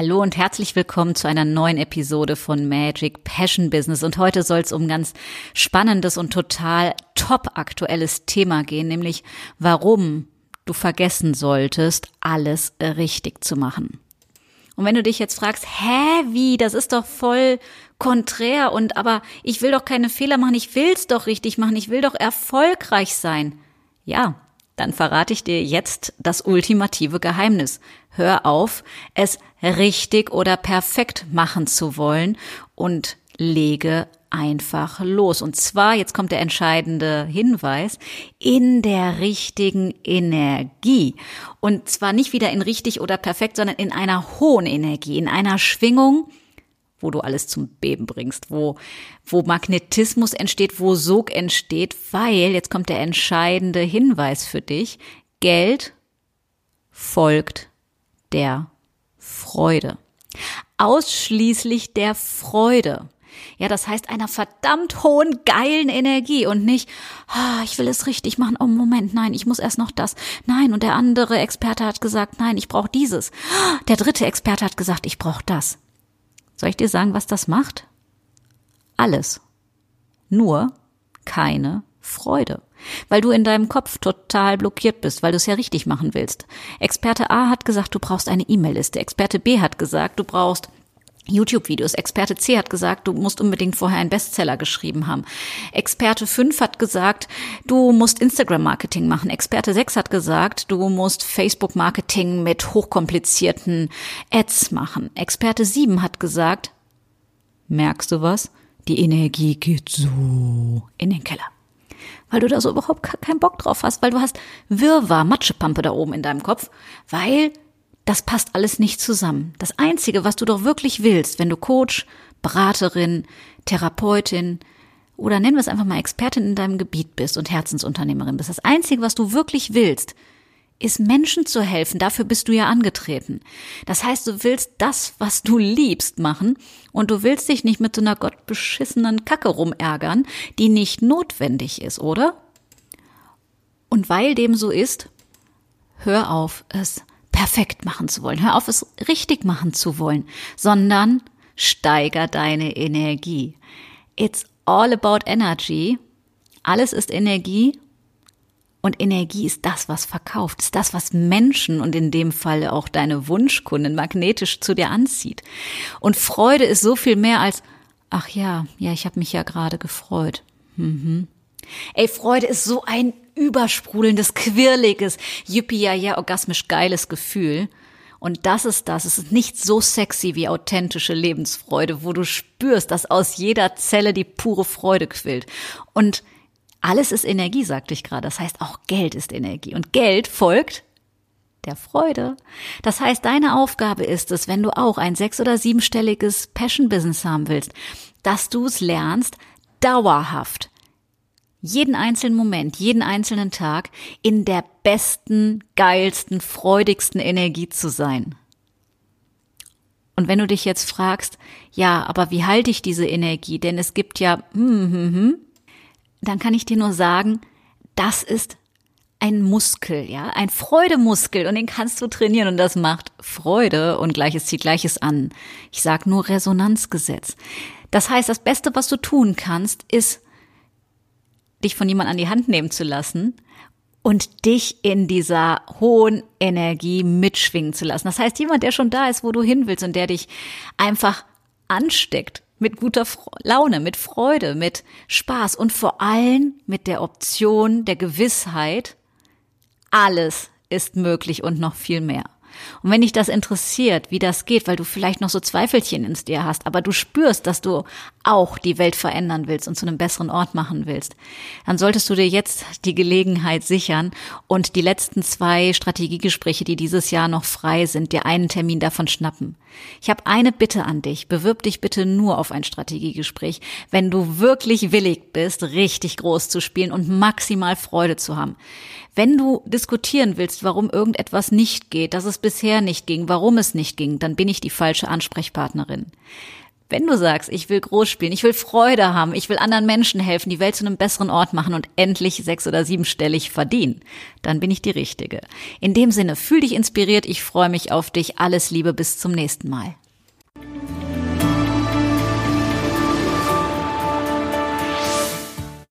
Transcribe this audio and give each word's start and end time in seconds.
Hallo 0.00 0.22
und 0.22 0.36
herzlich 0.36 0.76
willkommen 0.76 1.16
zu 1.16 1.26
einer 1.26 1.44
neuen 1.44 1.76
Episode 1.76 2.36
von 2.36 2.68
Magic 2.68 3.24
Passion 3.24 3.68
Business. 3.68 4.04
Und 4.04 4.16
heute 4.16 4.44
soll 4.44 4.60
es 4.60 4.70
um 4.70 4.86
ganz 4.86 5.12
spannendes 5.54 6.16
und 6.16 6.32
total 6.32 6.94
top 7.16 7.58
aktuelles 7.58 8.24
Thema 8.24 8.62
gehen, 8.62 8.86
nämlich 8.86 9.24
warum 9.58 10.28
du 10.66 10.72
vergessen 10.72 11.34
solltest, 11.34 12.12
alles 12.20 12.74
richtig 12.80 13.42
zu 13.42 13.56
machen. 13.56 13.98
Und 14.76 14.84
wenn 14.84 14.94
du 14.94 15.02
dich 15.02 15.18
jetzt 15.18 15.36
fragst, 15.36 15.66
hä, 15.66 16.26
wie, 16.30 16.58
das 16.58 16.74
ist 16.74 16.92
doch 16.92 17.04
voll 17.04 17.58
konträr 17.98 18.70
und 18.70 18.96
aber 18.96 19.20
ich 19.42 19.62
will 19.62 19.72
doch 19.72 19.84
keine 19.84 20.10
Fehler 20.10 20.38
machen, 20.38 20.54
ich 20.54 20.76
will's 20.76 21.08
doch 21.08 21.26
richtig 21.26 21.58
machen, 21.58 21.74
ich 21.74 21.88
will 21.88 22.02
doch 22.02 22.14
erfolgreich 22.14 23.16
sein. 23.16 23.58
Ja, 24.04 24.36
dann 24.80 24.92
verrate 24.92 25.32
ich 25.32 25.44
dir 25.44 25.62
jetzt 25.62 26.14
das 26.18 26.40
ultimative 26.40 27.20
Geheimnis. 27.20 27.80
Hör 28.10 28.46
auf, 28.46 28.84
es 29.14 29.38
richtig 29.62 30.32
oder 30.32 30.56
perfekt 30.56 31.26
machen 31.32 31.66
zu 31.66 31.96
wollen 31.96 32.36
und 32.74 33.16
lege 33.36 34.08
einfach 34.30 35.00
los. 35.00 35.42
Und 35.42 35.56
zwar, 35.56 35.94
jetzt 35.94 36.14
kommt 36.14 36.32
der 36.32 36.40
entscheidende 36.40 37.24
Hinweis, 37.24 37.98
in 38.38 38.82
der 38.82 39.20
richtigen 39.20 39.94
Energie. 40.04 41.14
Und 41.60 41.88
zwar 41.88 42.12
nicht 42.12 42.32
wieder 42.32 42.50
in 42.50 42.62
richtig 42.62 43.00
oder 43.00 43.16
perfekt, 43.16 43.56
sondern 43.56 43.76
in 43.76 43.92
einer 43.92 44.40
hohen 44.40 44.66
Energie, 44.66 45.18
in 45.18 45.28
einer 45.28 45.58
Schwingung, 45.58 46.28
wo 47.00 47.10
du 47.10 47.20
alles 47.20 47.46
zum 47.46 47.68
Beben 47.68 48.06
bringst, 48.06 48.50
wo, 48.50 48.76
wo 49.24 49.42
Magnetismus 49.42 50.32
entsteht, 50.32 50.80
wo 50.80 50.94
Sog 50.94 51.34
entsteht, 51.34 51.96
weil, 52.12 52.52
jetzt 52.52 52.70
kommt 52.70 52.88
der 52.88 53.00
entscheidende 53.00 53.80
Hinweis 53.80 54.46
für 54.46 54.60
dich, 54.60 54.98
Geld 55.40 55.94
folgt 56.90 57.70
der 58.32 58.70
Freude. 59.18 59.98
Ausschließlich 60.76 61.94
der 61.94 62.14
Freude. 62.14 63.08
Ja, 63.56 63.68
das 63.68 63.86
heißt 63.86 64.08
einer 64.10 64.28
verdammt 64.28 65.02
hohen, 65.02 65.40
geilen 65.44 65.88
Energie 65.88 66.46
und 66.46 66.64
nicht, 66.64 66.88
oh, 67.34 67.62
ich 67.64 67.78
will 67.78 67.88
es 67.88 68.06
richtig 68.06 68.38
machen. 68.38 68.56
Oh, 68.58 68.66
Moment, 68.66 69.14
nein, 69.14 69.34
ich 69.34 69.46
muss 69.46 69.58
erst 69.58 69.78
noch 69.78 69.90
das. 69.90 70.14
Nein, 70.46 70.72
und 70.72 70.82
der 70.82 70.94
andere 70.94 71.38
Experte 71.38 71.84
hat 71.84 72.00
gesagt, 72.00 72.40
nein, 72.40 72.56
ich 72.56 72.68
brauche 72.68 72.88
dieses. 72.88 73.30
Der 73.88 73.96
dritte 73.96 74.26
Experte 74.26 74.64
hat 74.64 74.76
gesagt, 74.76 75.06
ich 75.06 75.18
brauche 75.18 75.42
das. 75.46 75.78
Soll 76.58 76.68
ich 76.70 76.76
dir 76.76 76.88
sagen, 76.88 77.14
was 77.14 77.26
das 77.26 77.48
macht? 77.48 77.86
Alles. 78.96 79.40
Nur 80.28 80.72
keine 81.24 81.84
Freude. 82.00 82.62
Weil 83.08 83.20
du 83.20 83.30
in 83.30 83.44
deinem 83.44 83.68
Kopf 83.68 83.98
total 83.98 84.58
blockiert 84.58 85.00
bist, 85.00 85.22
weil 85.22 85.32
du 85.32 85.36
es 85.36 85.46
ja 85.46 85.54
richtig 85.54 85.86
machen 85.86 86.14
willst. 86.14 86.46
Experte 86.80 87.30
A 87.30 87.48
hat 87.48 87.64
gesagt, 87.64 87.94
du 87.94 88.00
brauchst 88.00 88.28
eine 88.28 88.42
E-Mail-Liste. 88.42 88.98
Experte 88.98 89.38
B 89.38 89.60
hat 89.60 89.78
gesagt, 89.78 90.18
du 90.18 90.24
brauchst 90.24 90.68
YouTube-Videos. 91.30 91.94
Experte 91.94 92.34
C 92.34 92.58
hat 92.58 92.70
gesagt, 92.70 93.06
du 93.06 93.12
musst 93.12 93.40
unbedingt 93.40 93.76
vorher 93.76 93.98
einen 93.98 94.10
Bestseller 94.10 94.56
geschrieben 94.56 95.06
haben. 95.06 95.24
Experte 95.72 96.26
5 96.26 96.60
hat 96.60 96.78
gesagt, 96.78 97.28
du 97.66 97.92
musst 97.92 98.20
Instagram-Marketing 98.20 99.06
machen. 99.06 99.30
Experte 99.30 99.74
6 99.74 99.96
hat 99.96 100.10
gesagt, 100.10 100.70
du 100.70 100.88
musst 100.88 101.22
Facebook-Marketing 101.22 102.42
mit 102.42 102.74
hochkomplizierten 102.74 103.90
Ads 104.30 104.70
machen. 104.70 105.10
Experte 105.14 105.64
7 105.64 106.02
hat 106.02 106.20
gesagt, 106.20 106.72
merkst 107.68 108.12
du 108.12 108.22
was? 108.22 108.50
Die 108.88 109.00
Energie 109.00 109.54
geht 109.56 109.88
so 109.90 110.82
in 110.96 111.10
den 111.10 111.24
Keller. 111.24 111.42
Weil 112.30 112.40
du 112.40 112.48
da 112.48 112.60
so 112.60 112.70
überhaupt 112.70 113.02
keinen 113.02 113.40
Bock 113.40 113.58
drauf 113.58 113.82
hast, 113.82 114.02
weil 114.02 114.10
du 114.10 114.20
hast 114.20 114.38
Wirrwarr, 114.68 115.24
Matschepampe 115.24 115.82
da 115.82 115.90
oben 115.90 116.14
in 116.14 116.22
deinem 116.22 116.42
Kopf, 116.42 116.70
weil 117.08 117.52
das 118.08 118.22
passt 118.22 118.54
alles 118.54 118.78
nicht 118.78 119.02
zusammen. 119.02 119.52
Das 119.58 119.78
Einzige, 119.78 120.24
was 120.24 120.34
du 120.34 120.46
doch 120.46 120.64
wirklich 120.64 121.02
willst, 121.02 121.38
wenn 121.38 121.50
du 121.50 121.58
Coach, 121.58 122.06
Beraterin, 122.40 123.26
Therapeutin 123.66 124.60
oder 125.18 125.40
nennen 125.40 125.56
wir 125.56 125.60
es 125.60 125.68
einfach 125.68 125.84
mal 125.84 125.98
Expertin 125.98 126.42
in 126.44 126.54
deinem 126.54 126.78
Gebiet 126.78 127.16
bist 127.16 127.36
und 127.36 127.50
Herzensunternehmerin 127.50 128.38
bist, 128.38 128.48
das 128.48 128.60
Einzige, 128.60 129.02
was 129.02 129.14
du 129.14 129.32
wirklich 129.32 129.74
willst, 129.74 130.14
ist 130.78 131.00
Menschen 131.00 131.44
zu 131.44 131.60
helfen. 131.60 131.98
Dafür 131.98 132.24
bist 132.24 132.48
du 132.48 132.52
ja 132.52 132.66
angetreten. 132.66 133.40
Das 133.84 134.04
heißt, 134.04 134.26
du 134.26 134.42
willst 134.42 134.70
das, 134.78 135.12
was 135.18 135.42
du 135.42 135.58
liebst, 135.58 136.18
machen 136.18 136.56
und 136.92 137.10
du 137.10 137.22
willst 137.22 137.46
dich 137.50 137.62
nicht 137.62 137.78
mit 137.78 137.94
so 137.94 138.00
einer 138.00 138.16
gottbeschissenen 138.16 139.26
Kacke 139.26 139.48
rumärgern, 139.48 140.24
die 140.58 140.70
nicht 140.70 141.02
notwendig 141.02 141.82
ist, 141.82 141.98
oder? 141.98 142.40
Und 143.90 144.08
weil 144.08 144.34
dem 144.34 144.54
so 144.54 144.70
ist, 144.70 145.10
hör 145.98 146.30
auf, 146.30 146.64
es 146.70 147.02
perfekt 147.38 147.84
machen 147.84 148.08
zu 148.08 148.22
wollen. 148.22 148.42
Hör 148.42 148.56
auf, 148.56 148.66
es 148.66 148.84
richtig 149.06 149.44
machen 149.44 149.72
zu 149.72 150.00
wollen, 150.00 150.26
sondern 150.56 151.22
steiger 151.54 152.26
deine 152.26 152.76
Energie. 152.76 153.54
It's 154.16 154.44
all 154.64 154.92
about 154.92 155.20
energy. 155.24 155.98
Alles 156.64 156.92
ist 156.92 157.12
Energie 157.12 157.78
und 158.80 159.00
Energie 159.00 159.46
ist 159.46 159.64
das, 159.64 159.88
was 159.88 160.04
verkauft, 160.04 160.62
ist 160.62 160.74
das, 160.74 160.92
was 160.92 161.12
Menschen 161.12 161.80
und 161.80 161.94
in 161.94 162.10
dem 162.10 162.32
Fall 162.32 162.66
auch 162.66 162.88
deine 162.88 163.28
Wunschkunden 163.28 163.94
magnetisch 163.94 164.58
zu 164.58 164.74
dir 164.74 164.90
anzieht. 164.90 165.44
Und 166.00 166.16
Freude 166.16 166.64
ist 166.64 166.80
so 166.80 166.96
viel 166.96 167.14
mehr 167.14 167.38
als, 167.38 167.62
ach 168.10 168.28
ja, 168.30 168.66
ja, 168.78 168.92
ich 168.92 169.04
habe 169.04 169.20
mich 169.20 169.32
ja 169.32 169.44
gerade 169.44 169.78
gefreut. 169.78 170.42
Mhm. 170.74 171.28
Ey, 171.94 172.08
Freude 172.08 172.48
ist 172.48 172.64
so 172.64 172.82
ein 172.82 173.12
übersprudelndes, 173.38 174.34
quirliges, 174.34 175.16
yippie 175.46 175.80
ja 175.80 175.94
ja 175.94 176.16
orgasmisch 176.16 176.68
geiles 176.68 177.08
Gefühl. 177.08 177.68
Und 178.20 178.46
das 178.46 178.64
ist 178.64 178.88
das. 178.88 179.04
Es 179.04 179.18
ist 179.18 179.32
nicht 179.32 179.56
so 179.56 179.80
sexy 179.80 180.34
wie 180.34 180.48
authentische 180.48 181.14
Lebensfreude, 181.14 182.02
wo 182.02 182.12
du 182.12 182.24
spürst, 182.24 182.90
dass 182.90 183.10
aus 183.10 183.36
jeder 183.36 183.76
Zelle 183.76 184.12
die 184.12 184.24
pure 184.24 184.64
Freude 184.64 185.06
quillt. 185.06 185.46
Und 185.92 186.24
alles 186.80 187.12
ist 187.12 187.24
Energie, 187.24 187.64
sagte 187.64 187.94
ich 187.94 188.02
gerade. 188.02 188.22
Das 188.22 188.40
heißt, 188.40 188.60
auch 188.60 188.80
Geld 188.86 189.14
ist 189.14 189.32
Energie. 189.32 189.74
Und 189.74 189.92
Geld 189.92 190.26
folgt 190.26 190.82
der 191.64 191.76
Freude. 191.76 192.36
Das 192.82 193.00
heißt, 193.00 193.24
deine 193.24 193.56
Aufgabe 193.56 194.04
ist 194.04 194.32
es, 194.32 194.48
wenn 194.48 194.62
du 194.62 194.70
auch 194.70 194.98
ein 194.98 195.14
sechs- 195.14 195.40
oder 195.40 195.58
siebenstelliges 195.58 196.48
Passion-Business 196.48 197.24
haben 197.24 197.48
willst, 197.48 197.72
dass 198.22 198.48
du 198.48 198.66
es 198.66 198.80
lernst, 198.80 199.36
dauerhaft 199.80 200.70
jeden 201.60 201.94
einzelnen 201.94 202.36
Moment, 202.36 202.76
jeden 202.76 203.02
einzelnen 203.02 203.50
Tag 203.50 203.90
in 204.22 204.44
der 204.44 204.64
besten, 204.82 205.64
geilsten, 205.76 206.40
freudigsten 206.40 207.20
Energie 207.20 207.68
zu 207.68 207.90
sein. 207.90 208.34
Und 210.16 210.28
wenn 210.28 210.38
du 210.38 210.46
dich 210.46 210.64
jetzt 210.64 210.90
fragst, 210.90 211.38
ja, 211.72 212.04
aber 212.06 212.30
wie 212.30 212.44
halte 212.44 212.70
ich 212.70 212.82
diese 212.82 213.06
Energie? 213.06 213.58
Denn 213.58 213.78
es 213.78 213.94
gibt 213.94 214.18
ja, 214.18 214.42
hm, 214.52 214.92
hm, 214.92 215.14
hm, 215.14 215.36
dann 216.22 216.38
kann 216.38 216.54
ich 216.54 216.66
dir 216.66 216.76
nur 216.76 216.92
sagen, 216.92 217.40
das 217.94 218.22
ist 218.22 218.56
ein 219.20 219.42
Muskel, 219.42 220.08
ja, 220.08 220.28
ein 220.30 220.48
Freudemuskel 220.48 221.46
und 221.46 221.56
den 221.56 221.66
kannst 221.66 222.00
du 222.00 222.06
trainieren 222.06 222.48
und 222.48 222.56
das 222.56 222.76
macht 222.76 223.12
Freude 223.20 223.98
und 223.98 224.14
Gleiches 224.14 224.46
zieht 224.46 224.60
Gleiches 224.60 224.98
an. 224.98 225.30
Ich 225.72 225.82
sag 225.82 226.06
nur 226.06 226.28
Resonanzgesetz. 226.28 227.36
Das 227.90 228.10
heißt, 228.10 228.28
das 228.28 228.38
Beste, 228.38 228.70
was 228.74 228.88
du 228.88 228.96
tun 228.96 229.34
kannst, 229.34 229.84
ist 229.90 230.20
dich 231.64 231.74
von 231.74 231.88
jemand 231.88 232.08
an 232.08 232.16
die 232.16 232.28
Hand 232.28 232.48
nehmen 232.48 232.70
zu 232.70 232.84
lassen 232.84 233.34
und 234.02 234.46
dich 234.46 234.84
in 234.84 235.08
dieser 235.08 235.62
hohen 235.80 236.22
Energie 236.40 237.02
mitschwingen 237.02 237.72
zu 237.72 237.84
lassen. 237.84 238.06
Das 238.06 238.18
heißt, 238.18 238.38
jemand, 238.38 238.62
der 238.62 238.72
schon 238.72 238.90
da 238.90 239.08
ist, 239.08 239.24
wo 239.24 239.32
du 239.32 239.42
hin 239.42 239.66
willst 239.66 239.84
und 239.84 239.94
der 239.94 240.06
dich 240.06 240.28
einfach 240.76 241.24
ansteckt 241.66 242.42
mit 242.58 242.76
guter 242.76 243.06
Laune, 243.42 243.80
mit 243.80 243.96
Freude, 243.96 244.54
mit 244.54 244.84
Spaß 245.06 245.54
und 245.54 245.72
vor 245.72 246.00
allem 246.00 246.54
mit 246.66 246.86
der 246.86 247.02
Option 247.02 247.84
der 247.84 247.96
Gewissheit, 247.96 248.96
alles 249.90 250.50
ist 250.70 250.96
möglich 250.96 251.42
und 251.42 251.58
noch 251.58 251.74
viel 251.74 252.00
mehr. 252.00 252.24
Und 252.82 252.90
wenn 252.90 253.00
dich 253.00 253.12
das 253.12 253.28
interessiert, 253.28 254.10
wie 254.10 254.18
das 254.18 254.44
geht, 254.44 254.66
weil 254.66 254.76
du 254.76 254.84
vielleicht 254.84 255.20
noch 255.20 255.30
so 255.30 255.40
Zweifelchen 255.40 256.04
ins 256.04 256.24
dir 256.24 256.44
hast, 256.44 256.66
aber 256.66 256.82
du 256.82 256.92
spürst, 256.92 257.46
dass 257.46 257.60
du 257.60 257.84
auch 258.24 258.58
die 258.58 258.78
Welt 258.78 258.96
verändern 258.96 259.46
willst 259.46 259.68
und 259.68 259.74
zu 259.74 259.86
einem 259.86 259.98
besseren 259.98 260.30
Ort 260.30 260.54
machen 260.54 260.86
willst, 260.86 261.16
dann 261.66 261.78
solltest 261.78 262.08
du 262.10 262.14
dir 262.14 262.28
jetzt 262.28 262.64
die 262.84 262.94
Gelegenheit 262.94 263.64
sichern 263.64 264.10
und 264.46 264.76
die 264.76 264.82
letzten 264.82 265.22
zwei 265.22 265.72
Strategiegespräche, 265.72 266.64
die 266.64 266.76
dieses 266.76 267.10
Jahr 267.10 267.28
noch 267.28 267.44
frei 267.44 267.86
sind, 267.86 268.12
dir 268.12 268.26
einen 268.26 268.48
Termin 268.48 268.80
davon 268.80 269.08
schnappen. 269.08 269.56
Ich 270.00 270.10
habe 270.10 270.26
eine 270.26 270.52
Bitte 270.52 270.84
an 270.84 271.02
dich. 271.02 271.28
Bewirb 271.28 271.62
dich 271.62 271.80
bitte 271.80 272.06
nur 272.06 272.38
auf 272.38 272.52
ein 272.52 272.64
Strategiegespräch, 272.64 273.60
wenn 273.90 274.10
du 274.10 274.38
wirklich 274.38 274.92
willig 274.92 275.32
bist, 275.32 275.62
richtig 275.62 276.16
groß 276.16 276.48
zu 276.48 276.60
spielen 276.60 276.92
und 276.92 277.08
maximal 277.08 277.76
Freude 277.76 278.16
zu 278.16 278.36
haben. 278.36 278.56
Wenn 279.14 279.36
du 279.36 279.62
diskutieren 279.66 280.36
willst, 280.36 280.62
warum 280.62 280.90
irgendetwas 280.90 281.50
nicht 281.50 281.90
geht, 281.90 282.14
dass 282.14 282.24
es 282.24 282.38
bisher 282.38 282.80
nicht 282.80 283.06
ging, 283.06 283.28
warum 283.28 283.58
es 283.58 283.74
nicht 283.74 283.96
ging, 283.96 284.18
dann 284.18 284.36
bin 284.36 284.48
ich 284.48 284.60
die 284.60 284.70
falsche 284.70 285.08
Ansprechpartnerin. 285.08 286.06
Wenn 286.90 287.06
du 287.06 287.18
sagst, 287.18 287.50
ich 287.50 287.68
will 287.68 287.80
groß 287.80 288.08
spielen, 288.08 288.32
ich 288.32 288.42
will 288.42 288.54
Freude 288.54 289.12
haben, 289.12 289.34
ich 289.34 289.50
will 289.50 289.58
anderen 289.58 289.84
Menschen 289.84 290.20
helfen, 290.20 290.48
die 290.48 290.58
Welt 290.58 290.74
zu 290.74 290.86
einem 290.86 290.96
besseren 290.96 291.28
Ort 291.28 291.52
machen 291.52 291.74
und 291.74 291.88
endlich 291.96 292.36
sechs- 292.36 292.66
oder 292.66 292.86
siebenstellig 292.86 293.50
verdienen, 293.50 294.00
dann 294.40 294.58
bin 294.58 294.70
ich 294.70 294.80
die 294.80 294.90
Richtige. 294.90 295.42
In 295.80 295.92
dem 295.92 296.10
Sinne, 296.10 296.34
fühl 296.34 296.60
dich 296.60 296.74
inspiriert, 296.74 297.26
ich 297.26 297.42
freue 297.42 297.68
mich 297.68 297.92
auf 297.92 298.10
dich. 298.10 298.38
Alles 298.38 298.70
Liebe, 298.70 298.94
bis 298.94 299.18
zum 299.18 299.32
nächsten 299.32 299.68
Mal. 299.68 299.96